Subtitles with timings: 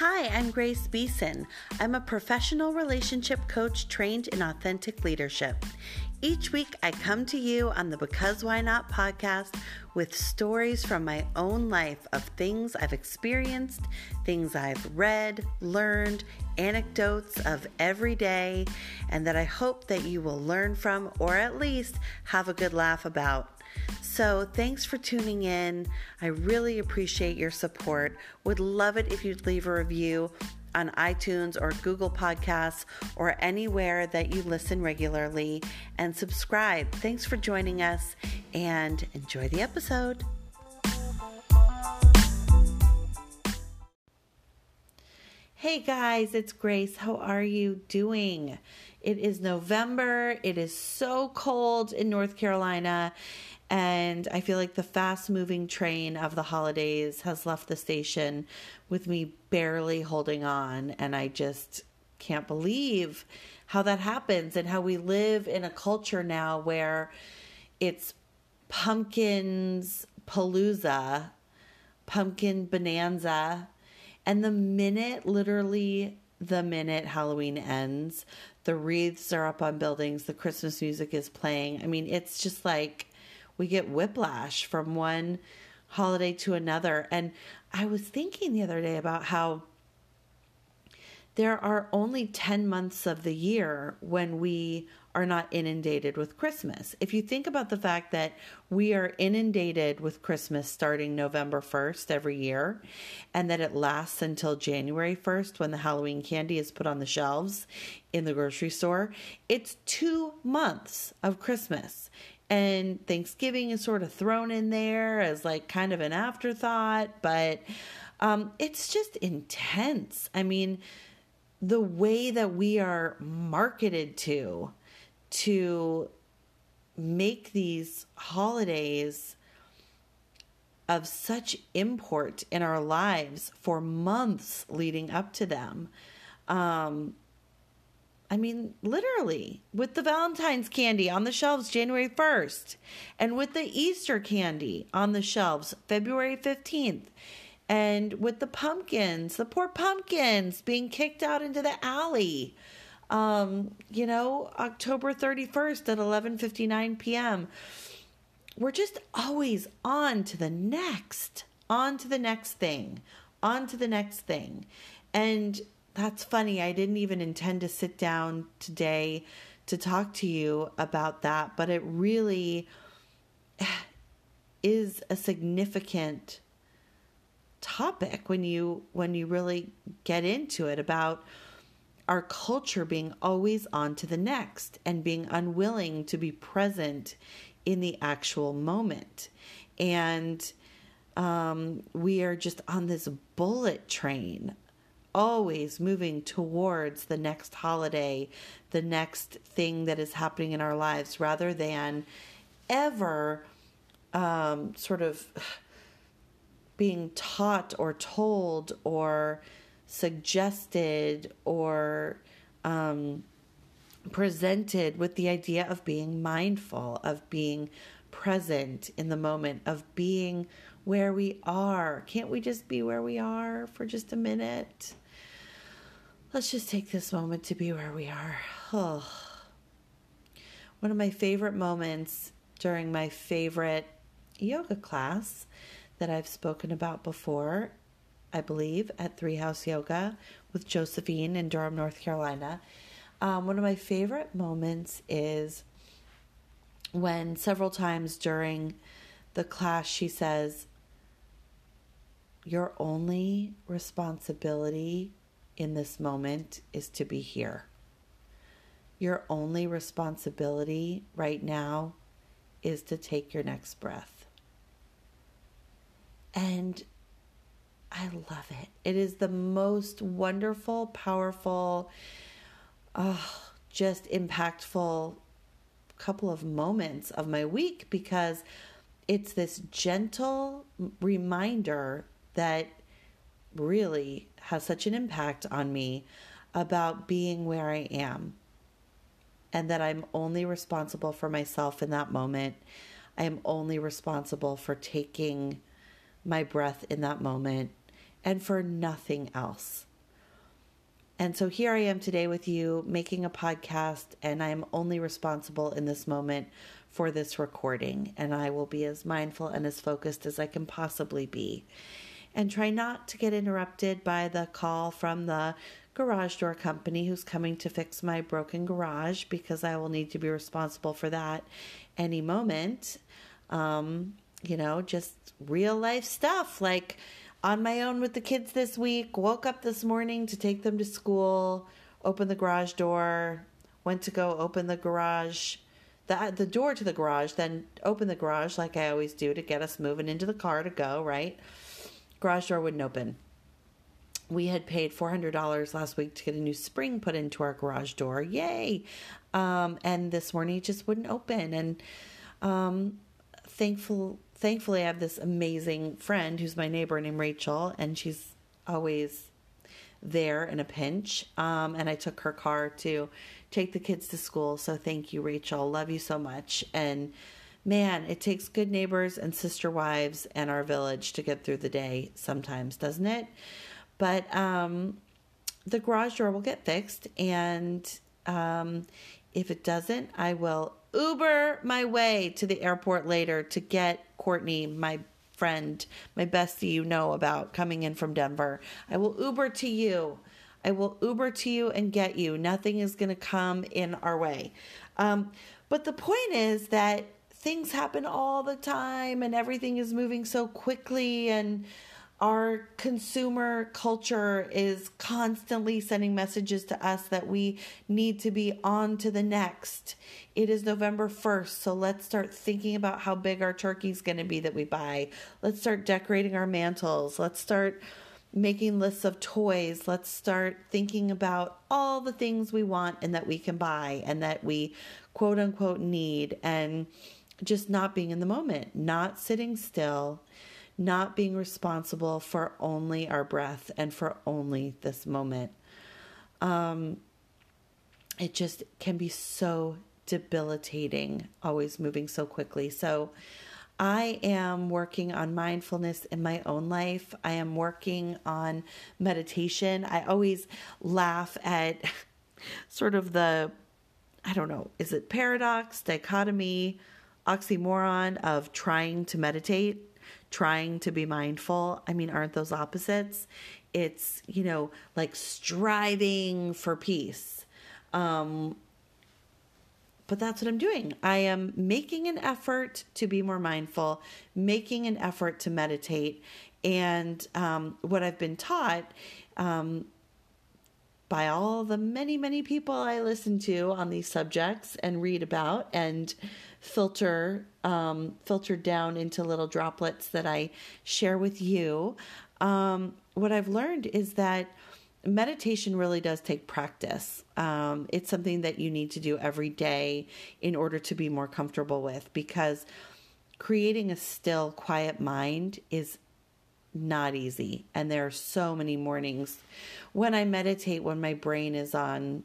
[0.00, 1.44] Hi, I'm Grace Beeson.
[1.80, 5.66] I'm a professional relationship coach trained in authentic leadership.
[6.22, 9.60] Each week, I come to you on the Because Why Not podcast
[9.94, 13.80] with stories from my own life of things I've experienced,
[14.24, 16.22] things I've read, learned,
[16.58, 18.66] anecdotes of every day,
[19.08, 22.72] and that I hope that you will learn from or at least have a good
[22.72, 23.57] laugh about.
[24.18, 25.86] So, thanks for tuning in.
[26.20, 28.18] I really appreciate your support.
[28.42, 30.32] Would love it if you'd leave a review
[30.74, 35.62] on iTunes or Google Podcasts or anywhere that you listen regularly
[35.98, 36.90] and subscribe.
[36.96, 38.16] Thanks for joining us
[38.52, 40.24] and enjoy the episode.
[45.54, 46.96] Hey guys, it's Grace.
[46.96, 48.58] How are you doing?
[49.00, 50.38] It is November.
[50.42, 53.12] It is so cold in North Carolina,
[53.70, 58.46] and I feel like the fast moving train of the holidays has left the station
[58.88, 60.92] with me barely holding on.
[60.92, 61.82] And I just
[62.18, 63.26] can't believe
[63.66, 67.10] how that happens and how we live in a culture now where
[67.78, 68.14] it's
[68.68, 71.30] pumpkins palooza,
[72.06, 73.68] pumpkin bonanza.
[74.24, 78.24] And the minute, literally, the minute Halloween ends,
[78.64, 81.82] the wreaths are up on buildings, the Christmas music is playing.
[81.82, 83.07] I mean, it's just like
[83.58, 85.38] we get whiplash from one
[85.88, 87.06] holiday to another.
[87.10, 87.32] And
[87.72, 89.64] I was thinking the other day about how
[91.34, 96.96] there are only 10 months of the year when we are not inundated with Christmas.
[97.00, 98.32] If you think about the fact that
[98.70, 102.82] we are inundated with Christmas starting November 1st every year,
[103.32, 107.06] and that it lasts until January 1st when the Halloween candy is put on the
[107.06, 107.66] shelves
[108.12, 109.12] in the grocery store,
[109.48, 112.10] it's two months of Christmas
[112.50, 117.60] and Thanksgiving is sort of thrown in there as like kind of an afterthought, but
[118.20, 120.30] um, it's just intense.
[120.34, 120.78] I mean,
[121.60, 124.72] the way that we are marketed to
[125.30, 126.08] to
[126.96, 129.36] make these holidays
[130.88, 135.88] of such import in our lives for months leading up to them.
[136.48, 137.14] Um,
[138.30, 142.76] I mean, literally, with the Valentine's candy on the shelves January 1st,
[143.18, 147.06] and with the Easter candy on the shelves February 15th,
[147.70, 152.54] and with the pumpkins, the poor pumpkins being kicked out into the alley.
[153.10, 157.48] Um, you know, October 31st at 11:59 p.m.
[158.58, 163.00] We're just always on to the next, on to the next thing,
[163.42, 164.66] on to the next thing.
[165.14, 165.60] And
[165.98, 166.62] that's funny.
[166.62, 169.24] I didn't even intend to sit down today
[169.66, 172.68] to talk to you about that, but it really
[174.62, 176.38] is a significant
[177.60, 179.72] topic when you when you really
[180.04, 181.24] get into it about
[182.08, 187.16] our culture being always on to the next and being unwilling to be present
[187.66, 189.30] in the actual moment.
[189.80, 190.52] And
[191.16, 194.54] um, we are just on this bullet train
[195.14, 198.28] always moving towards the next holiday,
[198.70, 202.04] the next thing that is happening in our lives, rather than
[202.68, 203.44] ever
[204.12, 205.26] um, sort of
[206.76, 209.40] being taught or told or
[209.86, 212.18] suggested or
[212.64, 213.24] um,
[214.12, 217.68] presented with the idea of being mindful, of being
[218.10, 220.46] present in the moment, of being
[220.88, 222.02] where we are.
[222.06, 224.94] Can't we just be where we are for just a minute?
[226.32, 228.38] Let's just take this moment to be where we are.
[228.72, 229.06] Oh.
[230.80, 233.84] One of my favorite moments during my favorite
[234.38, 235.46] yoga class
[235.98, 237.72] that I've spoken about before,
[238.32, 240.16] I believe, at Three House Yoga
[240.54, 242.62] with Josephine in Durham, North Carolina.
[243.20, 245.64] Um, one of my favorite moments is
[246.92, 248.72] when several times during
[249.34, 250.64] the class she says,
[252.44, 255.12] Your only responsibility
[255.56, 257.66] in this moment is to be here.
[258.98, 261.94] Your only responsibility right now
[262.62, 264.26] is to take your next breath.
[266.34, 266.82] And
[267.90, 268.68] I love it.
[268.84, 271.90] It is the most wonderful, powerful,
[272.94, 275.16] oh, just impactful
[275.98, 278.44] couple of moments of my week because
[279.06, 280.64] it's this gentle
[281.00, 282.04] reminder
[282.38, 282.68] that
[283.56, 286.04] really has such an impact on me
[286.54, 288.34] about being where I am
[289.52, 292.54] and that I'm only responsible for myself in that moment.
[293.16, 295.60] I am only responsible for taking
[296.24, 297.72] my breath in that moment
[298.24, 299.86] and for nothing else.
[301.18, 305.00] And so here I am today with you making a podcast, and I am only
[305.00, 306.46] responsible in this moment
[306.88, 308.14] for this recording.
[308.16, 311.64] And I will be as mindful and as focused as I can possibly be.
[312.34, 315.54] And try not to get interrupted by the call from the
[315.94, 320.18] garage door company who's coming to fix my broken garage because I will need to
[320.18, 321.42] be responsible for that
[321.96, 322.98] any moment.
[323.50, 325.14] Um, you know, just
[325.46, 326.98] real life stuff like
[327.42, 329.16] on my own with the kids this week.
[329.16, 331.66] Woke up this morning to take them to school,
[332.04, 333.44] open the garage door,
[333.84, 335.56] went to go open the garage,
[336.06, 339.42] the, the door to the garage, then open the garage like I always do to
[339.42, 341.38] get us moving into the car to go, right?
[342.20, 343.16] Garage door wouldn't open.
[344.30, 347.94] We had paid $400 last week to get a new spring put into our garage
[347.94, 348.20] door.
[348.20, 348.84] Yay!
[349.32, 351.54] Um, and this morning it just wouldn't open.
[351.54, 351.82] And
[352.42, 352.98] um,
[353.46, 358.34] thankful thankfully, I have this amazing friend who's my neighbor named Rachel, and she's
[358.66, 359.30] always
[360.02, 361.26] there in a pinch.
[361.36, 363.08] Um, and I took her car to
[363.50, 364.56] take the kids to school.
[364.56, 365.68] So thank you, Rachel.
[365.70, 366.64] Love you so much.
[366.72, 367.12] And
[367.64, 371.68] man, it takes good neighbors and sister wives and our village to get through the
[371.68, 373.26] day sometimes, doesn't it?
[373.98, 374.98] But um,
[375.66, 377.08] the garage door will get fixed.
[377.18, 377.90] And
[378.26, 378.86] um,
[379.34, 384.66] if it doesn't, I will Uber my way to the airport later to get Courtney,
[384.66, 385.00] my
[385.32, 385.84] friend,
[386.16, 388.60] my bestie you know about coming in from Denver.
[388.90, 390.18] I will Uber to you.
[390.64, 392.36] I will Uber to you and get you.
[392.36, 394.52] Nothing is going to come in our way.
[394.96, 395.30] Um,
[395.68, 397.04] but the point is that
[397.40, 401.64] things happen all the time and everything is moving so quickly and
[402.20, 408.96] our consumer culture is constantly sending messages to us that we need to be on
[408.96, 409.94] to the next.
[410.34, 414.16] It is November 1st, so let's start thinking about how big our turkey is going
[414.16, 415.10] to be that we buy.
[415.42, 417.20] Let's start decorating our mantles.
[417.20, 417.80] Let's start
[418.34, 419.86] making lists of toys.
[419.86, 424.24] Let's start thinking about all the things we want and that we can buy and
[424.24, 424.74] that we
[425.14, 426.86] quote unquote need and
[427.42, 430.22] just not being in the moment, not sitting still
[430.78, 435.50] not being responsible for only our breath and for only this moment.
[436.40, 436.98] Um,
[438.18, 439.76] it just can be so
[440.06, 442.70] debilitating, always moving so quickly.
[442.70, 443.10] So,
[443.80, 447.14] I am working on mindfulness in my own life.
[447.22, 448.64] I am working on
[448.98, 449.84] meditation.
[449.84, 450.48] I always
[450.80, 451.84] laugh at
[452.68, 453.52] sort of the,
[454.24, 456.80] I don't know, is it paradox, dichotomy,
[457.28, 459.84] oxymoron of trying to meditate?
[460.30, 461.82] trying to be mindful.
[461.86, 463.26] I mean, aren't those opposites?
[463.72, 467.46] It's, you know, like striving for peace.
[467.92, 468.56] Um,
[470.06, 470.94] but that's what I'm doing.
[471.02, 474.02] I am making an effort to be more mindful,
[474.34, 476.22] making an effort to meditate.
[476.64, 478.90] And um, what I've been taught
[479.36, 479.84] um,
[481.08, 485.68] by all the many, many people I listen to on these subjects and read about
[485.72, 486.14] and
[486.60, 488.14] filter um,
[488.62, 490.50] down into little droplets that I
[490.84, 491.96] share with you.
[492.40, 494.50] Um, what I've learned is that
[495.04, 497.24] meditation really does take practice.
[497.36, 500.08] Um, it's something that you need to do every day
[500.40, 502.66] in order to be more comfortable with because
[503.38, 505.98] creating a still, quiet mind is
[506.80, 507.66] not easy.
[507.74, 509.38] And there are so many mornings
[509.92, 512.22] when I meditate when my brain is on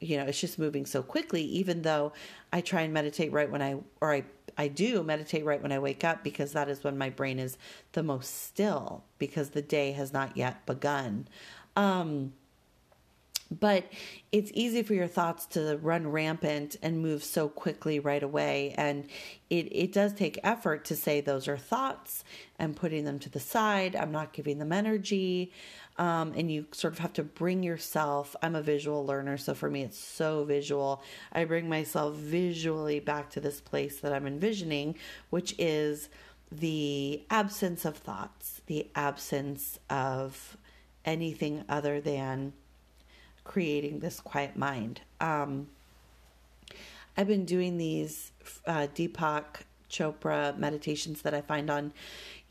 [0.00, 2.12] you know it's just moving so quickly even though
[2.52, 4.22] i try and meditate right when i or i
[4.56, 7.58] i do meditate right when i wake up because that is when my brain is
[7.92, 11.26] the most still because the day has not yet begun
[11.76, 12.32] um
[13.50, 13.84] but
[14.30, 19.08] it's easy for your thoughts to run rampant and move so quickly right away and
[19.48, 22.24] it, it does take effort to say those are thoughts
[22.58, 25.52] and putting them to the side i'm not giving them energy
[25.98, 28.36] um, and you sort of have to bring yourself.
[28.40, 31.02] I'm a visual learner, so for me, it's so visual.
[31.32, 34.94] I bring myself visually back to this place that I'm envisioning,
[35.30, 36.08] which is
[36.52, 40.56] the absence of thoughts, the absence of
[41.04, 42.52] anything other than
[43.48, 45.00] creating this quiet mind.
[45.20, 45.68] Um,
[47.16, 48.30] I've been doing these
[48.64, 51.92] uh, Deepak Chopra meditations that I find on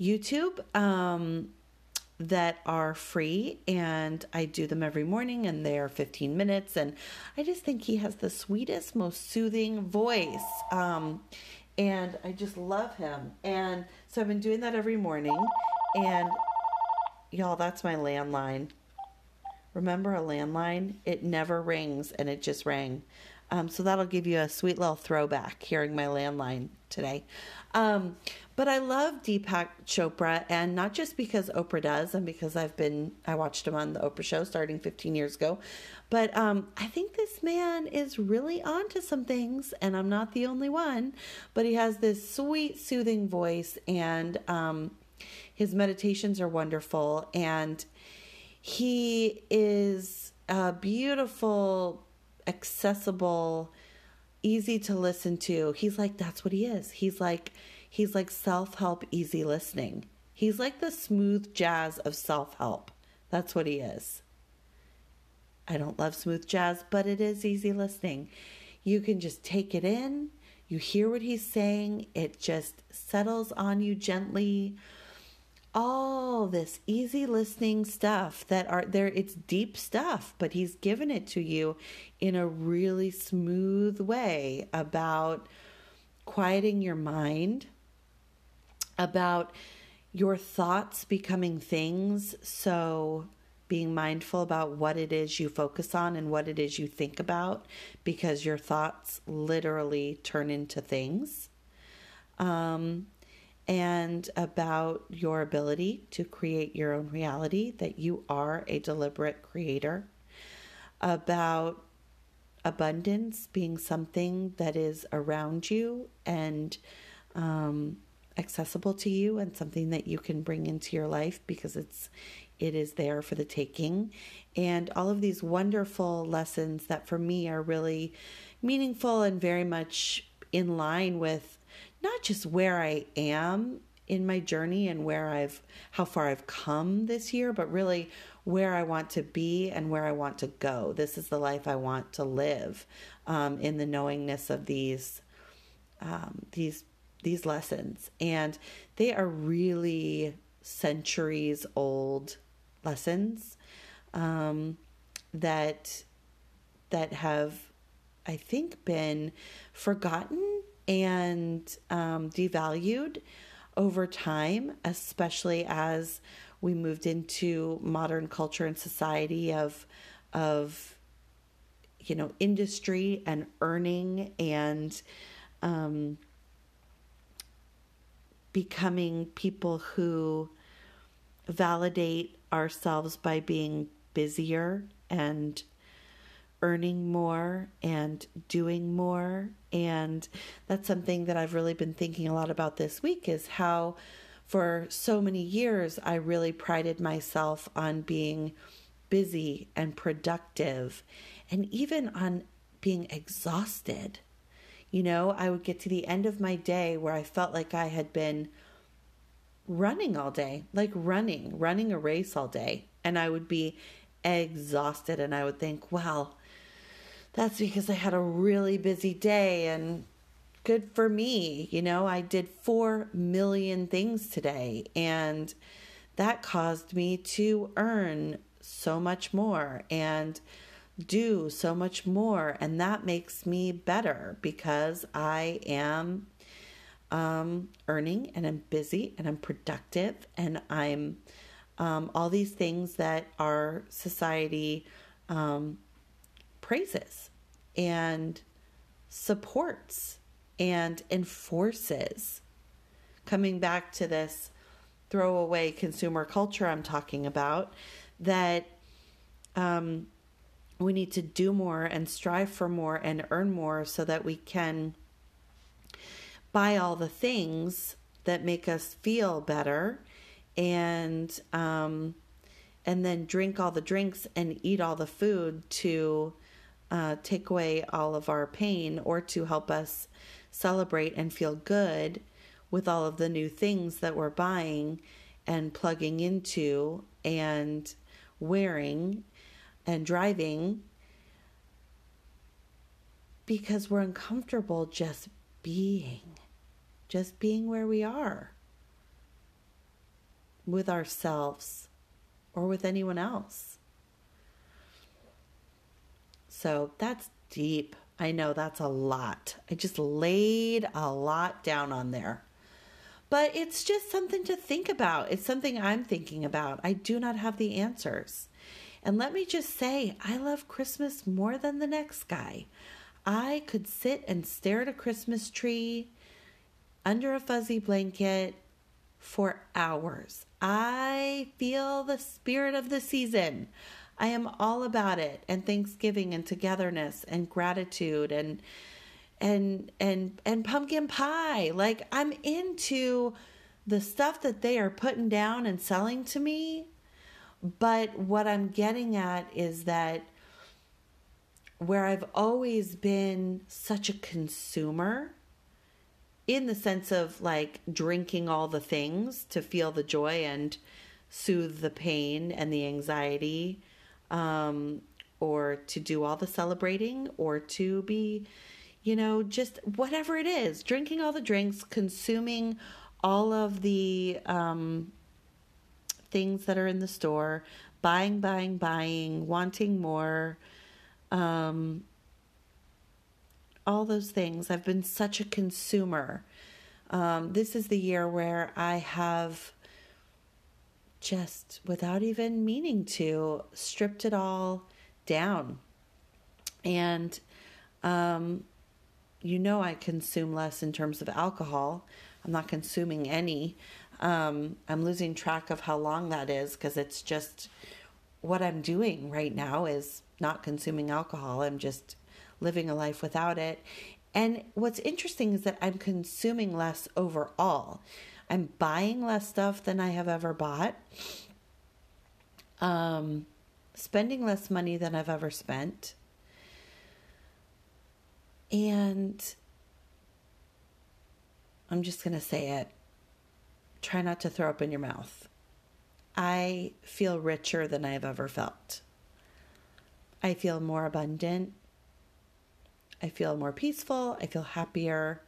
[0.02, 0.60] YouTube.
[0.76, 1.50] Um,
[2.20, 6.96] that are free and I do them every morning and they are 15 minutes and
[7.38, 11.22] I just think he has the sweetest most soothing voice um,
[11.78, 15.38] and I just love him and so I've been doing that every morning
[15.94, 16.28] and
[17.30, 18.70] y'all that's my landline
[19.78, 23.04] remember a landline it never rings and it just rang
[23.50, 27.24] Um, so that'll give you a sweet little throwback hearing my landline today.
[27.74, 28.18] Um,
[28.58, 33.12] but I love Deepak Chopra, and not just because Oprah does, and because I've been,
[33.26, 35.60] I watched him on the Oprah show starting 15 years ago,
[36.10, 40.46] but um, I think this man is really onto some things, and I'm not the
[40.46, 41.14] only one,
[41.54, 44.92] but he has this sweet, soothing voice, and um,
[45.54, 47.86] his meditations are wonderful, and
[48.68, 52.06] he is a beautiful,
[52.46, 53.72] accessible,
[54.44, 55.72] easy to listen to.
[55.72, 56.92] He's like, that's what he is.
[56.92, 57.54] He's like,
[57.90, 60.04] he's like self help, easy listening.
[60.34, 62.92] He's like the smooth jazz of self help.
[63.30, 64.22] That's what he is.
[65.66, 68.30] I don't love smooth jazz, but it is easy listening.
[68.84, 70.32] You can just take it in.
[70.68, 72.08] You hear what he's saying.
[72.14, 74.76] It just settles on you gently
[75.74, 81.28] all this easy listening stuff that are there it's deep stuff but he's given it
[81.28, 81.76] to you
[82.20, 85.48] in a really smooth way about
[86.26, 87.68] quieting your mind
[88.98, 89.52] about
[90.14, 92.36] your thoughts becoming things.
[92.42, 93.28] So
[93.68, 97.20] being mindful about what it is you focus on and what it is you think
[97.20, 97.66] about
[98.04, 101.50] because your thoughts literally turn into things.
[102.40, 103.08] Um,
[103.68, 110.08] and about your ability to create your own reality, that you are a deliberate creator,
[111.02, 111.84] about
[112.64, 116.78] abundance being something that is around you and
[117.36, 117.98] um,
[118.38, 122.10] accessible to you and something that you can bring into your life because it's
[122.60, 124.12] it is there for the taking.
[124.56, 128.14] And all of these wonderful lessons that for me are really
[128.64, 131.57] meaningful and very much in line with
[132.02, 135.62] not just where I am in my journey and where I've
[135.92, 138.10] how far I've come this year, but really
[138.46, 140.94] where I want to be and where I want to go.
[140.94, 142.86] This is the life I want to live
[143.26, 145.22] um, in the knowingness of these
[146.02, 146.84] um, these
[147.24, 148.58] these lessons, and
[148.96, 152.38] they are really centuries old
[152.84, 153.58] lessons
[154.14, 154.78] um,
[155.34, 156.04] that
[156.90, 157.54] that have
[158.26, 159.34] I think been
[159.74, 160.47] forgotten
[160.88, 163.22] and um, devalued
[163.76, 166.22] over time, especially as
[166.62, 169.86] we moved into modern culture and society of
[170.34, 170.96] of
[172.00, 175.02] you know industry and earning and
[175.62, 176.18] um,
[178.54, 180.50] becoming people who
[181.48, 185.64] validate ourselves by being busier and
[186.62, 189.50] earning more and doing more.
[189.72, 190.28] And
[190.68, 193.96] that's something that I've really been thinking a lot about this week is how
[194.46, 198.54] for so many years I really prided myself on being
[199.10, 201.04] busy and productive
[201.52, 202.44] and even on
[202.82, 204.20] being exhausted.
[204.90, 207.74] You know I would get to the end of my day where I felt like
[207.74, 208.50] I had been
[209.68, 212.86] running all day like running running a race all day.
[213.04, 213.78] And I would be
[214.24, 216.38] exhausted and I would think, well,
[217.38, 220.06] that's because I had a really busy day and
[220.64, 221.70] good for me.
[221.70, 225.54] You know, I did 4 million things today and
[226.16, 230.42] that caused me to earn so much more and
[231.06, 232.58] do so much more.
[232.60, 236.26] And that makes me better because I am
[237.12, 241.18] um, earning and I'm busy and I'm productive and I'm
[241.78, 244.88] um, all these things that our society
[245.30, 245.78] um,
[246.68, 247.30] praises
[247.78, 248.42] and
[249.08, 250.18] supports
[250.60, 252.42] and enforces.
[253.26, 254.52] Coming back to this
[255.10, 257.74] throwaway consumer culture I'm talking about,
[258.20, 258.68] that
[259.56, 260.08] um,
[260.78, 264.36] we need to do more and strive for more and earn more so that we
[264.36, 264.94] can
[266.52, 267.96] buy all the things
[268.26, 270.04] that make us feel better
[270.58, 272.16] and um,
[272.86, 276.34] and then drink all the drinks and eat all the food to
[276.90, 280.08] uh, take away all of our pain or to help us
[280.52, 282.22] celebrate and feel good
[282.72, 285.00] with all of the new things that we're buying
[285.46, 287.96] and plugging into and
[288.40, 289.24] wearing
[289.86, 290.82] and driving
[293.46, 295.30] because we're uncomfortable just
[295.64, 296.38] being,
[297.08, 298.52] just being where we are
[300.66, 301.88] with ourselves
[302.54, 303.77] or with anyone else.
[306.60, 307.96] So that's deep.
[308.18, 309.58] I know that's a lot.
[309.70, 312.46] I just laid a lot down on there.
[313.30, 315.32] But it's just something to think about.
[315.32, 316.80] It's something I'm thinking about.
[316.84, 318.48] I do not have the answers.
[319.04, 322.66] And let me just say, I love Christmas more than the next guy.
[323.24, 326.10] I could sit and stare at a Christmas tree
[327.06, 328.56] under a fuzzy blanket
[329.20, 330.48] for hours.
[330.60, 333.68] I feel the spirit of the season.
[334.20, 338.62] I am all about it and Thanksgiving and togetherness and gratitude and
[339.40, 341.72] and and and pumpkin pie.
[341.74, 343.34] Like I'm into
[343.86, 346.88] the stuff that they are putting down and selling to me.
[347.80, 350.24] But what I'm getting at is that
[351.78, 355.34] where I've always been such a consumer
[356.48, 360.78] in the sense of like drinking all the things to feel the joy and
[361.30, 363.82] soothe the pain and the anxiety
[364.32, 365.02] um,
[365.40, 368.46] or to do all the celebrating or to be
[369.04, 372.78] you know just whatever it is drinking all the drinks consuming
[373.24, 375.12] all of the um,
[376.30, 377.64] things that are in the store
[378.02, 380.58] buying buying buying wanting more
[381.32, 382.04] um,
[383.88, 384.70] all those things.
[384.70, 386.44] I've been such a consumer.
[387.10, 389.72] Um, this is the year where I have
[391.20, 394.84] just, without even meaning to, stripped it all
[395.26, 395.80] down.
[396.84, 397.40] And
[398.04, 398.64] um,
[399.42, 402.06] you know, I consume less in terms of alcohol.
[402.44, 403.76] I'm not consuming any.
[404.20, 407.70] Um, I'm losing track of how long that is because it's just
[408.42, 411.62] what I'm doing right now is not consuming alcohol.
[411.62, 412.16] I'm just
[412.60, 413.84] living a life without it.
[414.34, 418.02] And what's interesting is that I'm consuming less overall.
[418.50, 420.96] I'm buying less stuff than I have ever bought.
[422.80, 423.46] Um,
[423.94, 426.14] spending less money than I've ever spent.
[428.72, 429.44] And
[431.90, 432.90] I'm just going to say it.
[434.02, 435.50] Try not to throw up in your mouth.
[436.36, 439.02] I feel richer than I've ever felt.
[440.44, 441.74] I feel more abundant.
[443.22, 444.38] I feel more peaceful.
[444.40, 445.42] I feel happier.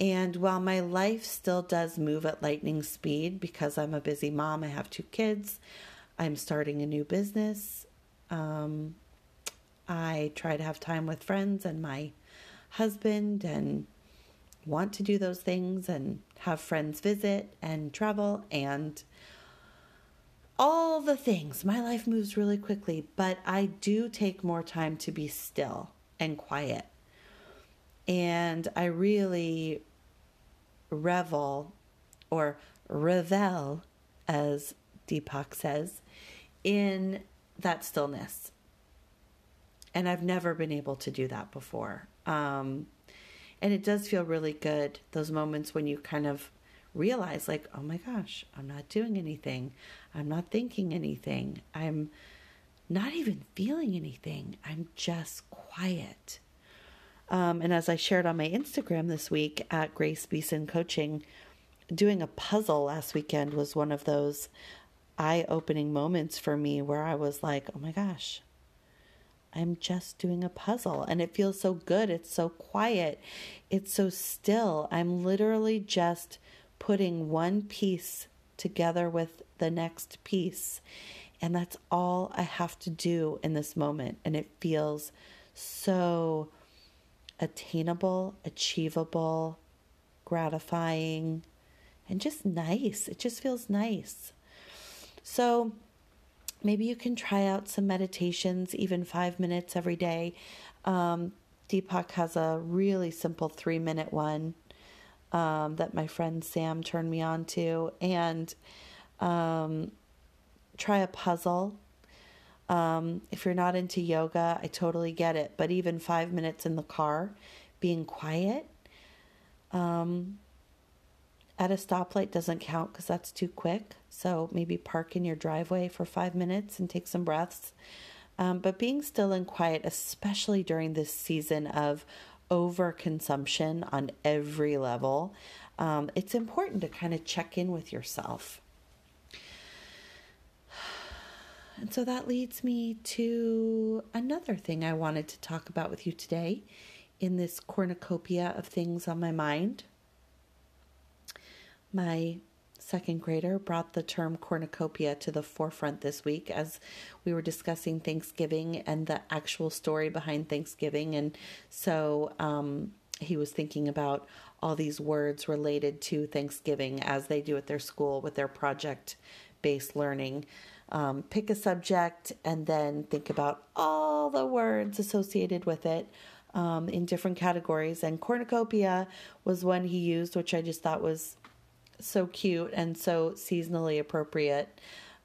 [0.00, 4.64] And while my life still does move at lightning speed because I'm a busy mom,
[4.64, 5.60] I have two kids,
[6.18, 7.86] I'm starting a new business.
[8.30, 8.96] Um,
[9.88, 12.12] I try to have time with friends and my
[12.70, 13.86] husband and
[14.66, 19.02] want to do those things and have friends visit and travel and
[20.58, 21.64] all the things.
[21.64, 26.38] My life moves really quickly, but I do take more time to be still and
[26.38, 26.86] quiet.
[28.06, 29.82] And I really
[30.90, 31.72] revel
[32.30, 32.56] or
[32.88, 33.82] revel,
[34.28, 34.74] as
[35.08, 36.00] Deepak says,
[36.62, 37.22] in
[37.58, 38.50] that stillness.
[39.94, 42.08] And I've never been able to do that before.
[42.26, 42.86] Um,
[43.62, 46.50] and it does feel really good, those moments when you kind of
[46.94, 49.72] realize, like, oh my gosh, I'm not doing anything.
[50.14, 51.62] I'm not thinking anything.
[51.74, 52.10] I'm
[52.88, 54.56] not even feeling anything.
[54.64, 56.40] I'm just quiet.
[57.30, 61.22] Um, and as I shared on my Instagram this week at Grace Beeson Coaching,
[61.92, 64.48] doing a puzzle last weekend was one of those
[65.18, 68.42] eye opening moments for me where I was like, oh my gosh,
[69.54, 71.02] I'm just doing a puzzle.
[71.02, 72.10] And it feels so good.
[72.10, 73.20] It's so quiet.
[73.70, 74.88] It's so still.
[74.90, 76.38] I'm literally just
[76.78, 80.80] putting one piece together with the next piece.
[81.40, 84.18] And that's all I have to do in this moment.
[84.24, 85.12] And it feels
[85.54, 86.48] so
[87.40, 89.58] attainable, achievable,
[90.24, 91.44] gratifying,
[92.08, 93.08] and just nice.
[93.08, 94.32] It just feels nice.
[95.22, 95.72] So
[96.62, 100.34] maybe you can try out some meditations, even five minutes every day.
[100.84, 101.32] Um,
[101.68, 104.54] Deepak has a really simple three minute one
[105.32, 107.92] um, that my friend Sam turned me on to.
[108.00, 108.54] And
[109.20, 109.92] um,
[110.76, 111.76] try a puzzle.
[112.68, 115.52] Um, if you're not into yoga, I totally get it.
[115.56, 117.30] But even five minutes in the car,
[117.80, 118.66] being quiet
[119.74, 120.38] um,
[121.58, 123.96] at a stoplight doesn't count because that's too quick.
[124.08, 127.72] So maybe park in your driveway for five minutes and take some breaths.
[128.38, 132.04] Um, but being still and quiet, especially during this season of
[132.50, 135.34] overconsumption on every level,
[135.78, 138.60] um, it's important to kind of check in with yourself.
[141.76, 146.12] And so that leads me to another thing I wanted to talk about with you
[146.12, 146.62] today
[147.20, 149.84] in this cornucopia of things on my mind.
[151.92, 152.38] My
[152.78, 156.78] second grader brought the term cornucopia to the forefront this week as
[157.24, 161.14] we were discussing Thanksgiving and the actual story behind Thanksgiving.
[161.14, 161.36] And
[161.70, 164.28] so um, he was thinking about
[164.62, 169.16] all these words related to Thanksgiving as they do at their school with their project
[169.62, 170.44] based learning.
[170.94, 176.08] Um, pick a subject and then think about all the words associated with it
[176.54, 178.04] um, in different categories.
[178.04, 179.08] And cornucopia
[179.44, 181.36] was one he used, which I just thought was
[181.98, 184.80] so cute and so seasonally appropriate.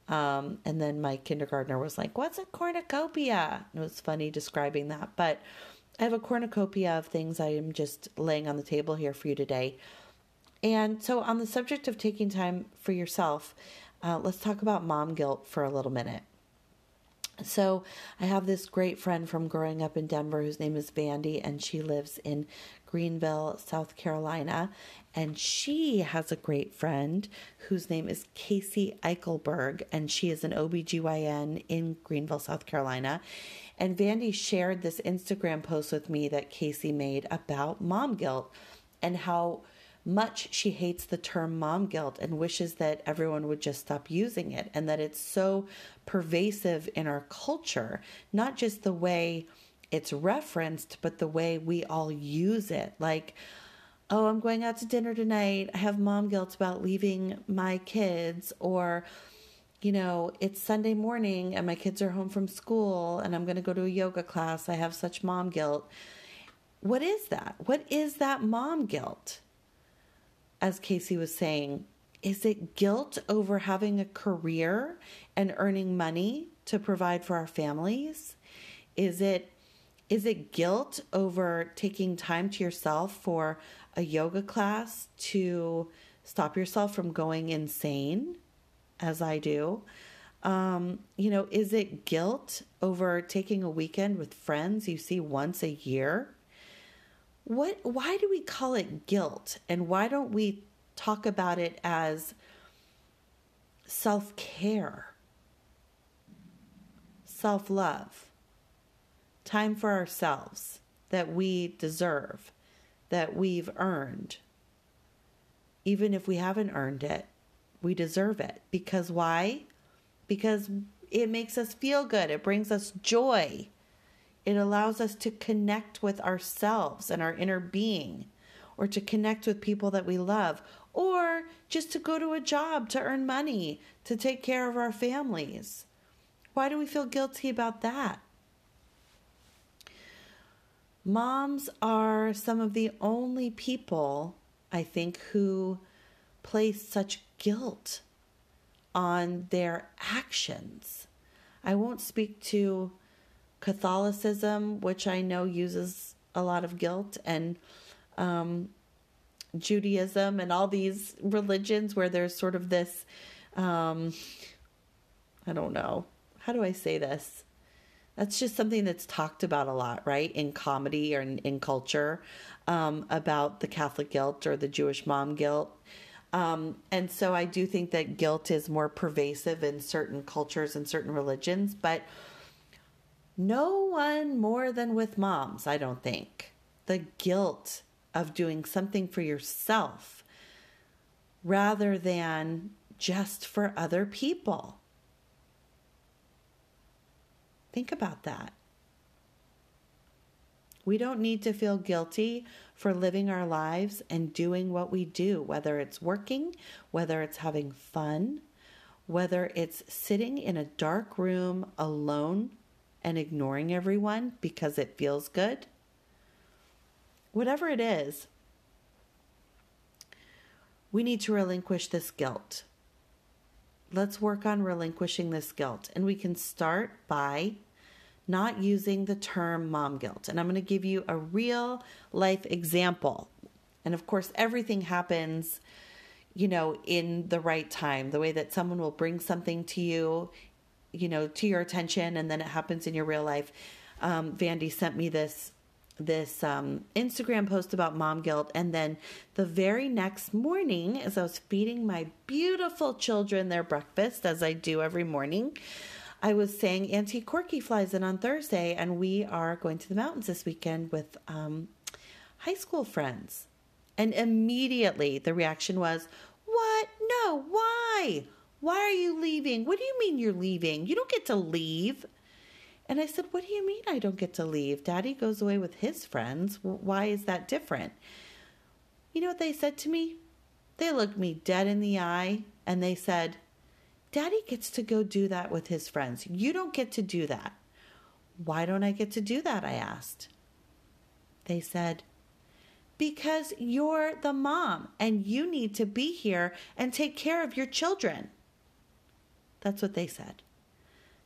[0.08, 3.68] Um, and then my kindergartner was like, What's a cornucopia?
[3.76, 5.12] It was funny describing that.
[5.16, 5.40] But
[6.00, 9.28] I have a cornucopia of things I am just laying on the table here for
[9.28, 9.78] you today.
[10.64, 13.56] And so, on the subject of taking time for yourself,
[14.04, 16.24] uh, let's talk about mom guilt for a little minute.
[17.42, 17.84] So,
[18.20, 21.64] I have this great friend from growing up in Denver whose name is Vandy, and
[21.64, 22.46] she lives in
[22.86, 24.72] Greenville, South Carolina.
[25.16, 27.28] And she has a great friend
[27.70, 33.22] whose name is Casey Eichelberg, and she is an OBGYN in Greenville, South Carolina.
[33.78, 38.54] And Vandy shared this Instagram post with me that Casey made about mom guilt
[39.02, 39.62] and how
[40.14, 44.52] much she hates the term mom guilt and wishes that everyone would just stop using
[44.52, 45.68] it and that it's so
[46.06, 48.02] pervasive in our culture,
[48.34, 49.46] not just the way
[49.92, 52.94] it's referenced, but the way we all use it.
[53.00, 53.36] Like,
[54.10, 55.70] oh, I'm going out to dinner tonight.
[55.74, 59.04] I have mom guilt about leaving my kids, or,
[59.82, 63.56] you know, it's Sunday morning and my kids are home from school and I'm going
[63.56, 64.68] to go to a yoga class.
[64.70, 65.90] I have such mom guilt.
[66.82, 67.56] What is that?
[67.66, 69.42] What is that mom guilt?
[70.62, 71.86] As Casey was saying,
[72.22, 75.00] is it guilt over having a career
[75.36, 78.36] and earning money to provide for our families?
[78.96, 79.54] Is it
[80.10, 83.60] is it guilt over taking time to yourself for
[83.96, 85.90] a yoga class to
[86.24, 88.38] stop yourself from going insane,
[89.00, 89.84] as I do?
[90.42, 95.62] Um, you know, is it guilt over taking a weekend with friends you see once
[95.62, 96.36] a year?
[97.50, 100.62] What why do we call it guilt and why don't we
[100.96, 102.36] talk about it as
[103.88, 105.08] self-care?
[107.26, 108.28] Self-love
[109.46, 112.52] time for ourselves that we deserve,
[113.10, 114.38] that we've earned.
[115.84, 117.26] Even if we haven't earned it,
[117.82, 118.62] we deserve it.
[118.70, 119.64] Because why?
[120.28, 120.70] Because
[121.10, 123.70] it makes us feel good, it brings us joy.
[124.46, 128.26] It allows us to connect with ourselves and our inner being,
[128.78, 130.62] or to connect with people that we love,
[130.94, 134.92] or just to go to a job to earn money to take care of our
[134.92, 135.86] families.
[136.54, 138.20] Why do we feel guilty about that?
[141.06, 144.36] Moms are some of the only people,
[144.72, 145.80] I think, who
[146.44, 148.02] place such guilt
[148.94, 151.08] on their actions.
[151.64, 152.92] I won't speak to
[153.60, 157.58] Catholicism, which I know uses a lot of guilt, and
[158.18, 158.70] um,
[159.58, 163.06] Judaism, and all these religions where there's sort of this
[163.56, 164.14] um,
[165.50, 166.06] I don't know.
[166.40, 167.44] How do I say this?
[168.16, 170.32] That's just something that's talked about a lot, right?
[170.34, 172.22] In comedy or in, in culture
[172.68, 175.76] um, about the Catholic guilt or the Jewish mom guilt.
[176.34, 180.88] Um, and so I do think that guilt is more pervasive in certain cultures and
[180.88, 182.04] certain religions, but
[183.40, 186.52] no one more than with moms, I don't think.
[186.88, 190.26] The guilt of doing something for yourself
[191.42, 194.80] rather than just for other people.
[197.72, 198.52] Think about that.
[200.84, 205.42] We don't need to feel guilty for living our lives and doing what we do,
[205.42, 206.58] whether it's working,
[206.92, 208.42] whether it's having fun,
[209.08, 212.50] whether it's sitting in a dark room alone
[213.04, 215.68] and ignoring everyone because it feels good.
[217.32, 218.28] Whatever it is,
[220.92, 222.64] we need to relinquish this guilt.
[223.94, 225.90] Let's work on relinquishing this guilt.
[225.96, 227.54] And we can start by
[228.28, 230.30] not using the term mom guilt.
[230.30, 231.84] And I'm going to give you a real
[232.14, 233.28] life example.
[233.84, 235.60] And of course, everything happens,
[236.36, 240.30] you know, in the right time, the way that someone will bring something to you,
[240.92, 243.52] you know, to your attention, and then it happens in your real life.
[244.02, 245.52] Um, Vandy sent me this
[246.00, 248.52] this um, Instagram post about mom guilt.
[248.56, 248.98] And then
[249.36, 254.54] the very next morning, as I was feeding my beautiful children their breakfast, as I
[254.54, 255.58] do every morning,
[256.22, 259.96] I was saying Auntie Corky flies in on Thursday, and we are going to the
[259.96, 261.70] mountains this weekend with um,
[262.40, 263.48] high school friends.
[263.98, 266.08] And immediately the reaction was,
[266.46, 266.88] What?
[267.02, 268.24] No, why?
[268.60, 269.66] Why are you leaving?
[269.66, 270.86] What do you mean you're leaving?
[270.86, 272.06] You don't get to leave.
[272.88, 274.84] And I said, What do you mean I don't get to leave?
[274.84, 276.60] Daddy goes away with his friends.
[276.62, 277.94] Why is that different?
[279.14, 280.16] You know what they said to me?
[280.78, 283.38] They looked me dead in the eye and they said,
[284.12, 286.26] Daddy gets to go do that with his friends.
[286.26, 287.54] You don't get to do that.
[288.44, 289.64] Why don't I get to do that?
[289.64, 290.30] I asked.
[291.46, 292.04] They said,
[292.98, 297.66] Because you're the mom and you need to be here and take care of your
[297.66, 298.30] children.
[299.62, 300.42] That's what they said.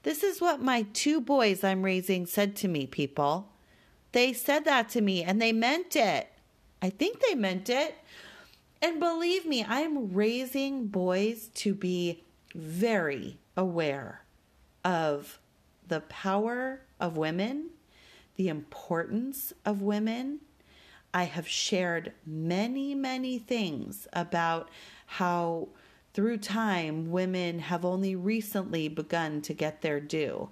[0.03, 3.49] This is what my two boys I'm raising said to me, people.
[4.11, 6.29] They said that to me and they meant it.
[6.81, 7.95] I think they meant it.
[8.81, 14.23] And believe me, I'm raising boys to be very aware
[14.83, 15.39] of
[15.87, 17.69] the power of women,
[18.35, 20.39] the importance of women.
[21.13, 24.67] I have shared many, many things about
[25.05, 25.69] how
[26.13, 30.49] through time women have only recently begun to get their due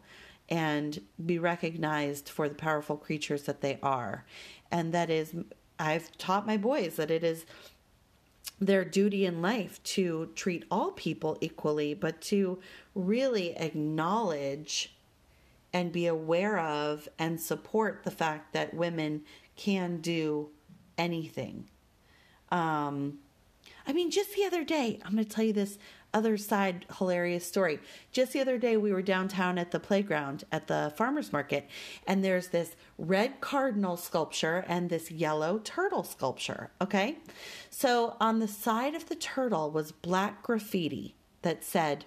[0.50, 4.26] and be recognized for the powerful creatures that they are.
[4.72, 5.34] And that is,
[5.80, 7.46] I've taught my boys that it is
[8.60, 12.60] their duty in life to treat all people equally, but to
[12.94, 14.96] really acknowledge
[15.74, 19.22] and be aware of and support the fact that women
[19.56, 20.50] can do
[20.98, 21.70] anything.
[22.52, 23.20] Um,
[23.88, 25.78] I mean, just the other day, I'm going to tell you this
[26.14, 27.80] other side hilarious story.
[28.12, 31.70] Just the other day, we were downtown at the playground at the farmer's market,
[32.06, 36.72] and there's this red cardinal sculpture and this yellow turtle sculpture.
[36.82, 37.18] Okay.
[37.70, 42.06] So on the side of the turtle was black graffiti that said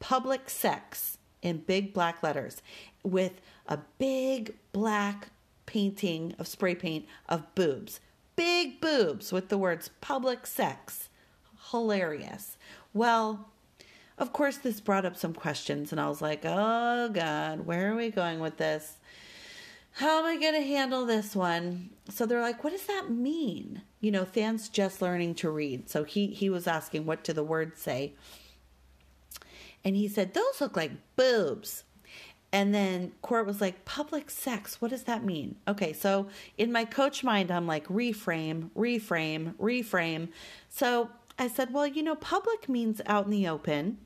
[0.00, 2.62] public sex in big black letters
[3.02, 5.28] with a big black
[5.66, 8.00] painting of spray paint of boobs.
[8.34, 11.08] Big boobs with the words public sex.
[11.72, 12.56] Hilarious.
[12.94, 13.48] Well,
[14.18, 17.96] of course, this brought up some questions, and I was like, oh God, where are
[17.96, 18.98] we going with this?
[19.96, 21.90] How am I going to handle this one?
[22.08, 23.82] So they're like, what does that mean?
[24.00, 25.90] You know, Than's just learning to read.
[25.90, 28.14] So he, he was asking, what do the words say?
[29.84, 31.84] And he said, those look like boobs.
[32.52, 35.56] And then Court was like, public sex, what does that mean?
[35.66, 36.26] Okay, so
[36.58, 40.28] in my coach mind, I'm like, reframe, reframe, reframe.
[40.68, 43.98] So I said, well, you know, public means out in the open,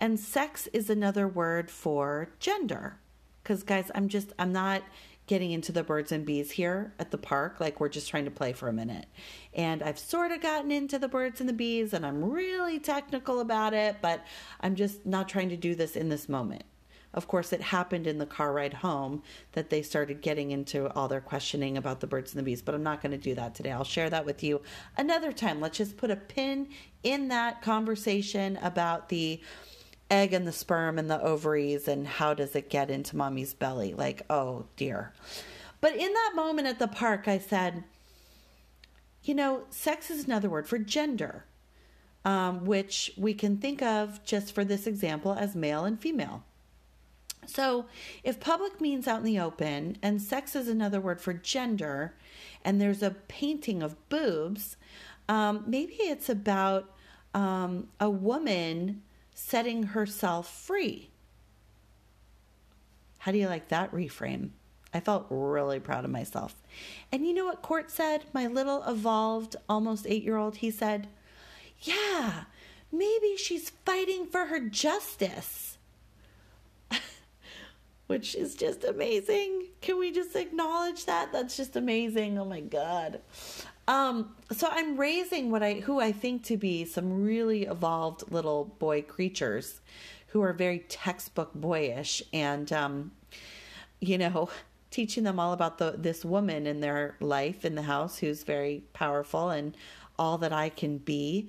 [0.00, 2.98] and sex is another word for gender.
[3.42, 4.82] Because, guys, I'm just, I'm not
[5.26, 7.60] getting into the birds and bees here at the park.
[7.60, 9.06] Like, we're just trying to play for a minute.
[9.54, 13.40] And I've sort of gotten into the birds and the bees, and I'm really technical
[13.40, 14.24] about it, but
[14.60, 16.64] I'm just not trying to do this in this moment.
[17.16, 21.08] Of course, it happened in the car ride home that they started getting into all
[21.08, 23.54] their questioning about the birds and the bees, but I'm not going to do that
[23.54, 23.72] today.
[23.72, 24.60] I'll share that with you
[24.98, 25.60] another time.
[25.60, 26.68] Let's just put a pin
[27.02, 29.40] in that conversation about the
[30.10, 33.94] egg and the sperm and the ovaries and how does it get into mommy's belly.
[33.94, 35.14] Like, oh dear.
[35.80, 37.84] But in that moment at the park, I said,
[39.22, 41.46] you know, sex is another word for gender,
[42.26, 46.44] um, which we can think of just for this example as male and female.
[47.46, 47.86] So,
[48.24, 52.14] if public means out in the open and sex is another word for gender,
[52.64, 54.76] and there's a painting of boobs,
[55.28, 56.90] um, maybe it's about
[57.34, 59.02] um, a woman
[59.34, 61.10] setting herself free.
[63.18, 64.50] How do you like that reframe?
[64.94, 66.54] I felt really proud of myself.
[67.12, 68.24] And you know what Court said?
[68.32, 71.08] My little evolved, almost eight year old, he said,
[71.80, 72.44] Yeah,
[72.90, 75.75] maybe she's fighting for her justice
[78.06, 79.68] which is just amazing.
[79.80, 81.32] Can we just acknowledge that?
[81.32, 82.38] That's just amazing.
[82.38, 83.20] Oh my god.
[83.88, 88.64] Um, so I'm raising what I who I think to be some really evolved little
[88.78, 89.80] boy creatures
[90.28, 93.12] who are very textbook boyish and um,
[94.00, 94.50] you know,
[94.90, 98.82] teaching them all about the this woman in their life in the house who's very
[98.92, 99.76] powerful and
[100.18, 101.48] all that I can be.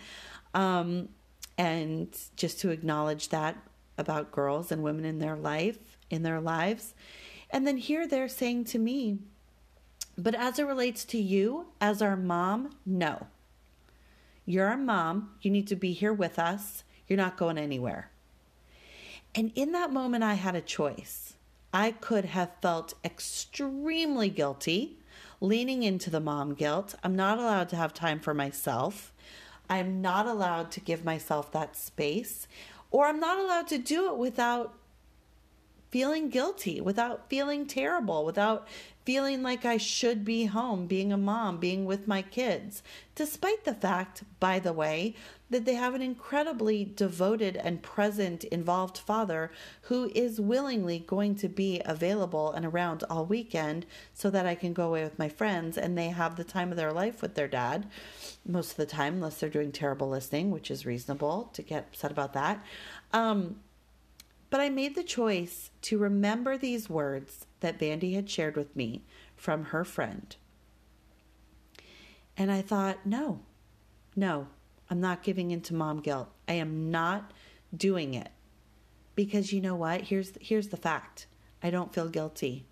[0.53, 1.09] Um,
[1.57, 3.57] and just to acknowledge that
[3.97, 6.93] about girls and women in their life in their lives.
[7.49, 9.19] And then here they're saying to me,
[10.17, 13.27] but as it relates to you, as our mom, no.
[14.45, 15.31] You're our mom.
[15.41, 16.83] You need to be here with us.
[17.07, 18.09] You're not going anywhere.
[19.35, 21.33] And in that moment, I had a choice.
[21.73, 24.97] I could have felt extremely guilty,
[25.39, 26.95] leaning into the mom guilt.
[27.03, 29.13] I'm not allowed to have time for myself.
[29.69, 32.47] I'm not allowed to give myself that space,
[32.89, 34.73] or I'm not allowed to do it without
[35.89, 38.67] feeling guilty, without feeling terrible, without
[39.05, 42.83] feeling like I should be home, being a mom, being with my kids,
[43.15, 45.15] despite the fact, by the way,
[45.49, 49.49] that they have an incredibly devoted and present, involved father
[49.83, 54.73] who is willingly going to be available and around all weekend so that I can
[54.73, 57.47] go away with my friends and they have the time of their life with their
[57.47, 57.87] dad
[58.45, 62.11] most of the time, unless they're doing terrible listening, which is reasonable to get upset
[62.11, 62.61] about that.
[63.13, 63.61] Um,
[64.49, 69.03] but I made the choice to remember these words that Vandy had shared with me
[69.35, 70.35] from her friend.
[72.37, 73.41] And I thought, no,
[74.15, 74.47] no,
[74.89, 76.29] I'm not giving in to mom guilt.
[76.47, 77.31] I am not
[77.75, 78.29] doing it.
[79.15, 80.01] Because you know what?
[80.01, 81.25] Here's here's the fact.
[81.63, 82.67] I don't feel guilty.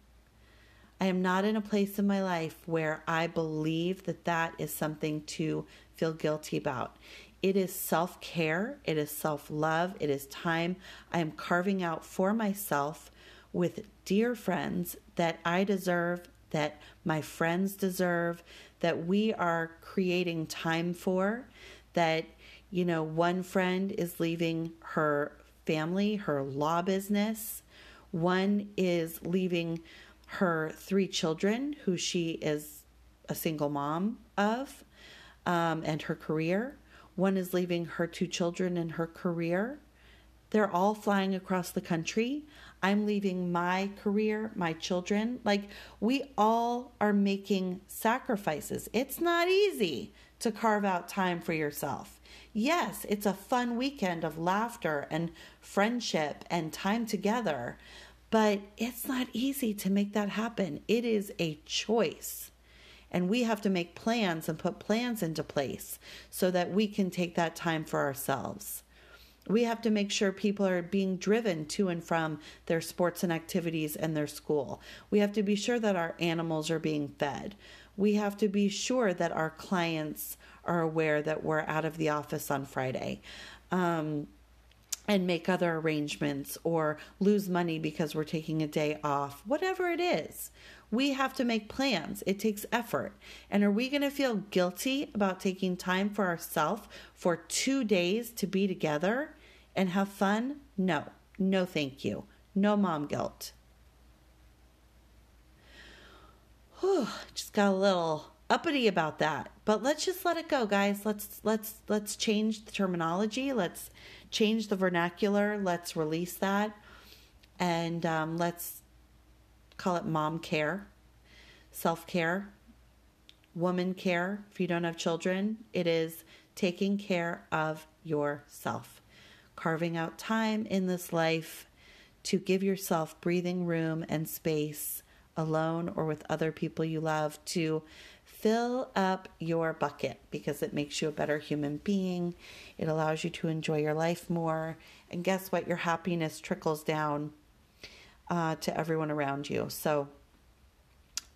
[1.01, 4.73] I am not in a place in my life where I believe that that is
[4.73, 6.95] something to feel guilty about.
[7.45, 10.77] It is self care, it is self love, it is time
[11.13, 13.12] I am carving out for myself
[13.53, 18.41] with dear friends that I deserve, that my friends deserve,
[18.79, 21.47] that we are creating time for,
[21.93, 22.25] that,
[22.71, 27.62] you know, one friend is leaving her family, her law business,
[28.10, 29.81] one is leaving
[30.25, 32.81] her three children, who she is
[33.29, 34.84] a single mom of,
[35.45, 36.79] um, and her career.
[37.15, 39.80] One is leaving her two children and her career.
[40.51, 42.43] They're all flying across the country.
[42.84, 45.39] I'm leaving my career, my children.
[45.43, 45.63] Like,
[45.99, 48.88] we all are making sacrifices.
[48.93, 52.21] It's not easy to carve out time for yourself.
[52.54, 57.78] Yes, it's a fun weekend of laughter and friendship and time together,
[58.30, 60.82] but it's not easy to make that happen.
[60.88, 62.51] It is a choice.
[63.15, 65.99] And we have to make plans and put plans into place
[66.30, 68.84] so that we can take that time for ourselves.
[69.47, 73.32] We have to make sure people are being driven to and from their sports and
[73.32, 74.82] activities and their school.
[75.12, 77.56] We have to be sure that our animals are being fed.
[77.95, 82.10] We have to be sure that our clients are aware that we're out of the
[82.10, 83.21] office on Friday.
[83.71, 84.28] Um,
[85.08, 89.99] and make other arrangements or lose money because we're taking a day off, whatever it
[89.99, 90.51] is.
[90.91, 92.24] We have to make plans.
[92.26, 93.13] It takes effort.
[93.50, 98.32] And are we going to feel guilty about taking time for ourselves for two days
[98.32, 99.36] to be together
[99.76, 100.58] and have fun?
[100.78, 102.26] No, no, thank you.
[102.54, 103.52] No mom guilt.
[106.80, 109.50] Whew, just got a little uppity about that.
[109.65, 111.06] But let's just let it go, guys.
[111.06, 113.54] Let's let's let's change the terminology.
[113.54, 113.89] Let's
[114.30, 115.58] change the vernacular.
[115.58, 116.76] Let's release that,
[117.60, 118.82] and um, let's
[119.77, 120.88] call it mom care,
[121.71, 122.53] self care,
[123.53, 124.43] woman care.
[124.51, 126.23] If you don't have children, it is
[126.55, 129.01] taking care of yourself,
[129.55, 131.67] carving out time in this life
[132.23, 135.03] to give yourself breathing room and space
[135.38, 137.83] alone or with other people you love to
[138.23, 142.33] fill up your bucket because it makes you a better human being.
[142.77, 144.77] It allows you to enjoy your life more.
[145.11, 145.67] And guess what?
[145.67, 147.31] Your happiness trickles down
[148.29, 149.67] uh, to everyone around you.
[149.69, 150.07] So,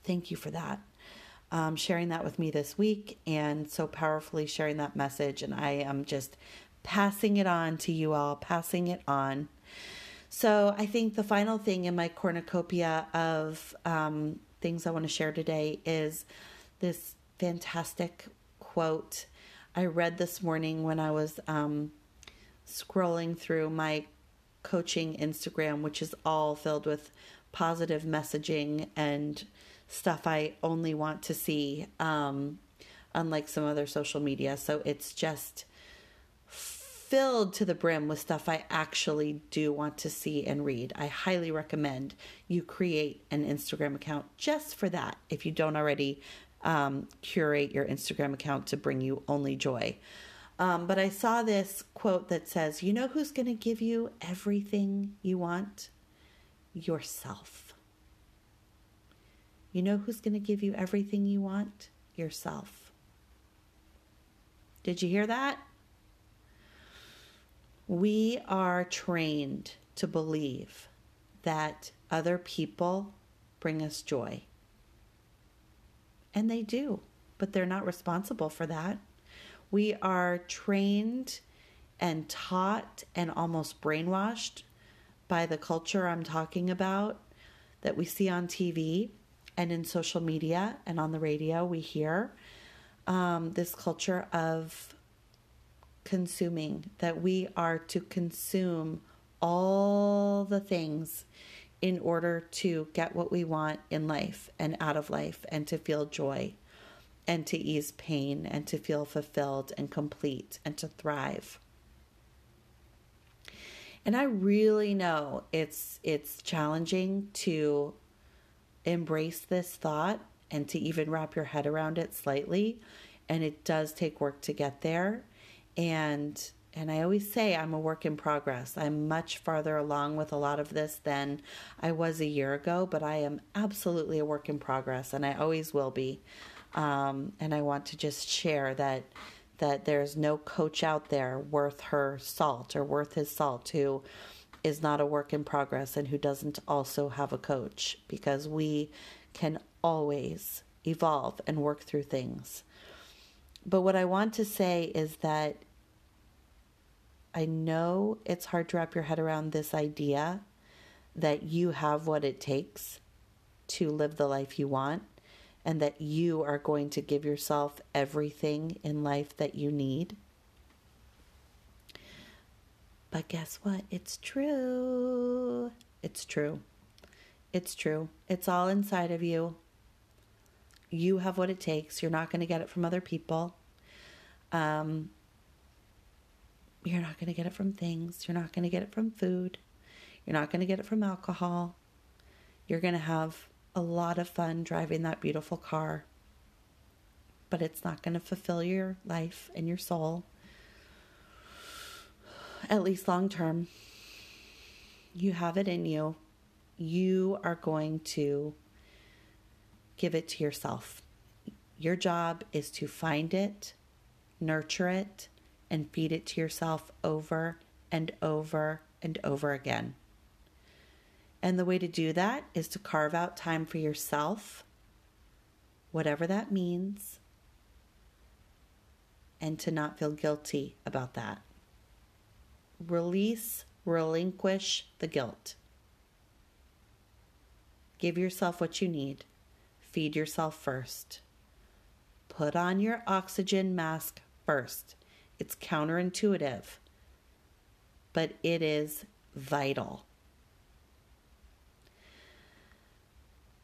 [0.04, 0.80] thank you for that.
[1.52, 5.42] Um, sharing that with me this week and so powerfully sharing that message.
[5.42, 6.38] And I am just
[6.84, 9.50] passing it on to you all, passing it on.
[10.30, 15.10] So, I think the final thing in my cornucopia of um, things I want to
[15.10, 16.26] share today is
[16.80, 18.26] this fantastic
[18.60, 19.26] quote
[19.76, 21.92] I read this morning when I was um,
[22.68, 24.06] scrolling through my
[24.70, 27.12] coaching Instagram, which is all filled with
[27.52, 29.44] positive messaging and
[29.88, 32.60] stuff I only want to see, um,
[33.16, 34.58] unlike some other social media.
[34.58, 35.66] So it's just
[36.46, 40.94] filled to the brim with stuff I actually do want to see and read.
[40.96, 42.14] I highly recommend
[42.48, 46.22] you create an Instagram account just for that if you don't already
[46.62, 49.98] um, curate your Instagram account to bring you only joy.
[50.60, 54.12] Um, but I saw this quote that says, You know who's going to give you
[54.22, 55.90] everything you want?
[56.74, 57.74] Yourself.
[59.72, 61.90] You know who's going to give you everything you want?
[62.16, 62.92] Yourself.
[64.84, 65.60] Did you hear that?
[67.88, 70.90] We are trained to believe
[71.44, 73.14] that other people
[73.60, 74.44] bring us joy.
[76.34, 77.00] And they do,
[77.38, 79.00] but they're not responsible for that.
[79.72, 81.40] We are trained
[82.00, 84.64] and taught and almost brainwashed
[85.28, 87.20] by the culture I'm talking about
[87.82, 89.10] that we see on TV
[89.56, 91.66] and in social media and on the radio.
[91.66, 92.34] We hear
[93.06, 94.96] um, this culture of
[96.04, 99.02] consuming, that we are to consume
[99.42, 101.26] all the things
[101.82, 105.78] in order to get what we want in life and out of life and to
[105.78, 106.54] feel joy
[107.30, 111.60] and to ease pain and to feel fulfilled and complete and to thrive.
[114.04, 117.94] And I really know it's it's challenging to
[118.84, 120.20] embrace this thought
[120.50, 122.80] and to even wrap your head around it slightly
[123.30, 125.24] and it does take work to get there
[125.78, 128.76] and and I always say I'm a work in progress.
[128.78, 131.42] I'm much farther along with a lot of this than
[131.80, 135.34] I was a year ago, but I am absolutely a work in progress, and I
[135.34, 136.22] always will be.
[136.76, 139.04] Um, and I want to just share that
[139.58, 144.02] that there's no coach out there worth her salt or worth his salt who
[144.64, 148.90] is not a work in progress and who doesn't also have a coach because we
[149.34, 152.64] can always evolve and work through things.
[153.66, 155.58] But what I want to say is that
[157.34, 160.42] I know it's hard to wrap your head around this idea
[161.16, 163.00] that you have what it takes
[163.68, 165.04] to live the life you want
[165.70, 170.16] and that you are going to give yourself everything in life that you need.
[173.12, 173.82] But guess what?
[173.92, 175.72] It's true.
[176.02, 176.62] It's true.
[177.54, 178.10] It's true.
[178.28, 179.58] It's all inside of you.
[180.90, 182.02] You have what it takes.
[182.02, 183.54] You're not going to get it from other people.
[184.52, 185.12] Um,
[186.84, 188.28] you're not going to get it from things.
[188.28, 189.60] You're not going to get it from food.
[190.26, 191.76] You're not going to get it from alcohol.
[192.68, 196.06] You're going to have a lot of fun driving that beautiful car,
[197.50, 200.24] but it's not going to fulfill your life and your soul,
[202.70, 203.68] at least long term.
[205.14, 206.16] You have it in you.
[206.78, 208.54] You are going to
[209.98, 211.02] give it to yourself.
[211.78, 213.74] Your job is to find it,
[214.40, 215.30] nurture it,
[215.70, 217.60] and feed it to yourself over
[217.92, 219.96] and over and over again.
[221.42, 224.66] And the way to do that is to carve out time for yourself,
[225.92, 227.20] whatever that means,
[229.40, 231.42] and to not feel guilty about that.
[232.86, 235.56] Release, relinquish the guilt.
[237.98, 239.26] Give yourself what you need.
[239.80, 241.22] Feed yourself first.
[242.28, 244.96] Put on your oxygen mask first.
[245.40, 246.64] It's counterintuitive,
[248.14, 250.06] but it is vital.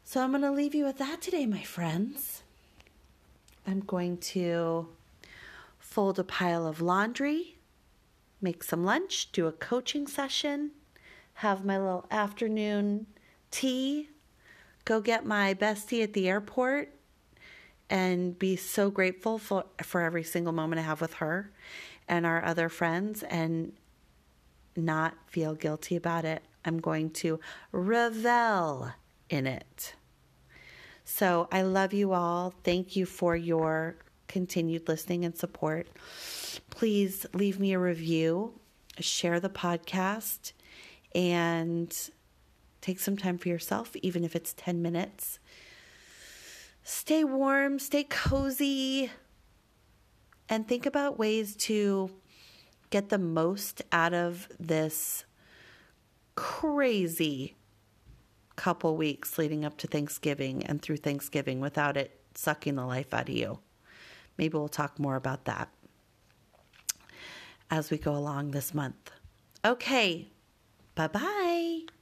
[0.07, 2.43] So I'm going to leave you with that today, my friends.
[3.65, 4.87] I'm going to
[5.79, 7.57] fold a pile of laundry,
[8.39, 10.71] make some lunch, do a coaching session,
[11.33, 13.07] have my little afternoon
[13.49, 14.09] tea,
[14.85, 16.93] go get my bestie at the airport,
[17.89, 21.49] and be so grateful for, for every single moment I have with her
[22.07, 23.73] and our other friends and
[24.75, 26.43] not feel guilty about it.
[26.63, 27.39] I'm going to
[27.71, 28.91] revel
[29.29, 29.95] in it.
[31.03, 32.53] So I love you all.
[32.63, 33.95] Thank you for your
[34.27, 35.87] continued listening and support.
[36.69, 38.53] Please leave me a review,
[38.99, 40.53] share the podcast,
[41.13, 41.95] and
[42.81, 45.39] take some time for yourself, even if it's 10 minutes
[46.85, 49.11] stay warm, stay cozy,
[50.47, 52.11] and think about ways to
[52.91, 55.25] get the most out of this
[56.35, 57.55] crazy
[58.55, 63.29] couple weeks leading up to Thanksgiving and through Thanksgiving without it sucking the life out
[63.29, 63.59] of you.
[64.37, 65.69] Maybe we'll talk more about that
[67.69, 69.11] as we go along this month.
[69.63, 70.27] Okay,
[70.93, 71.94] bye bye.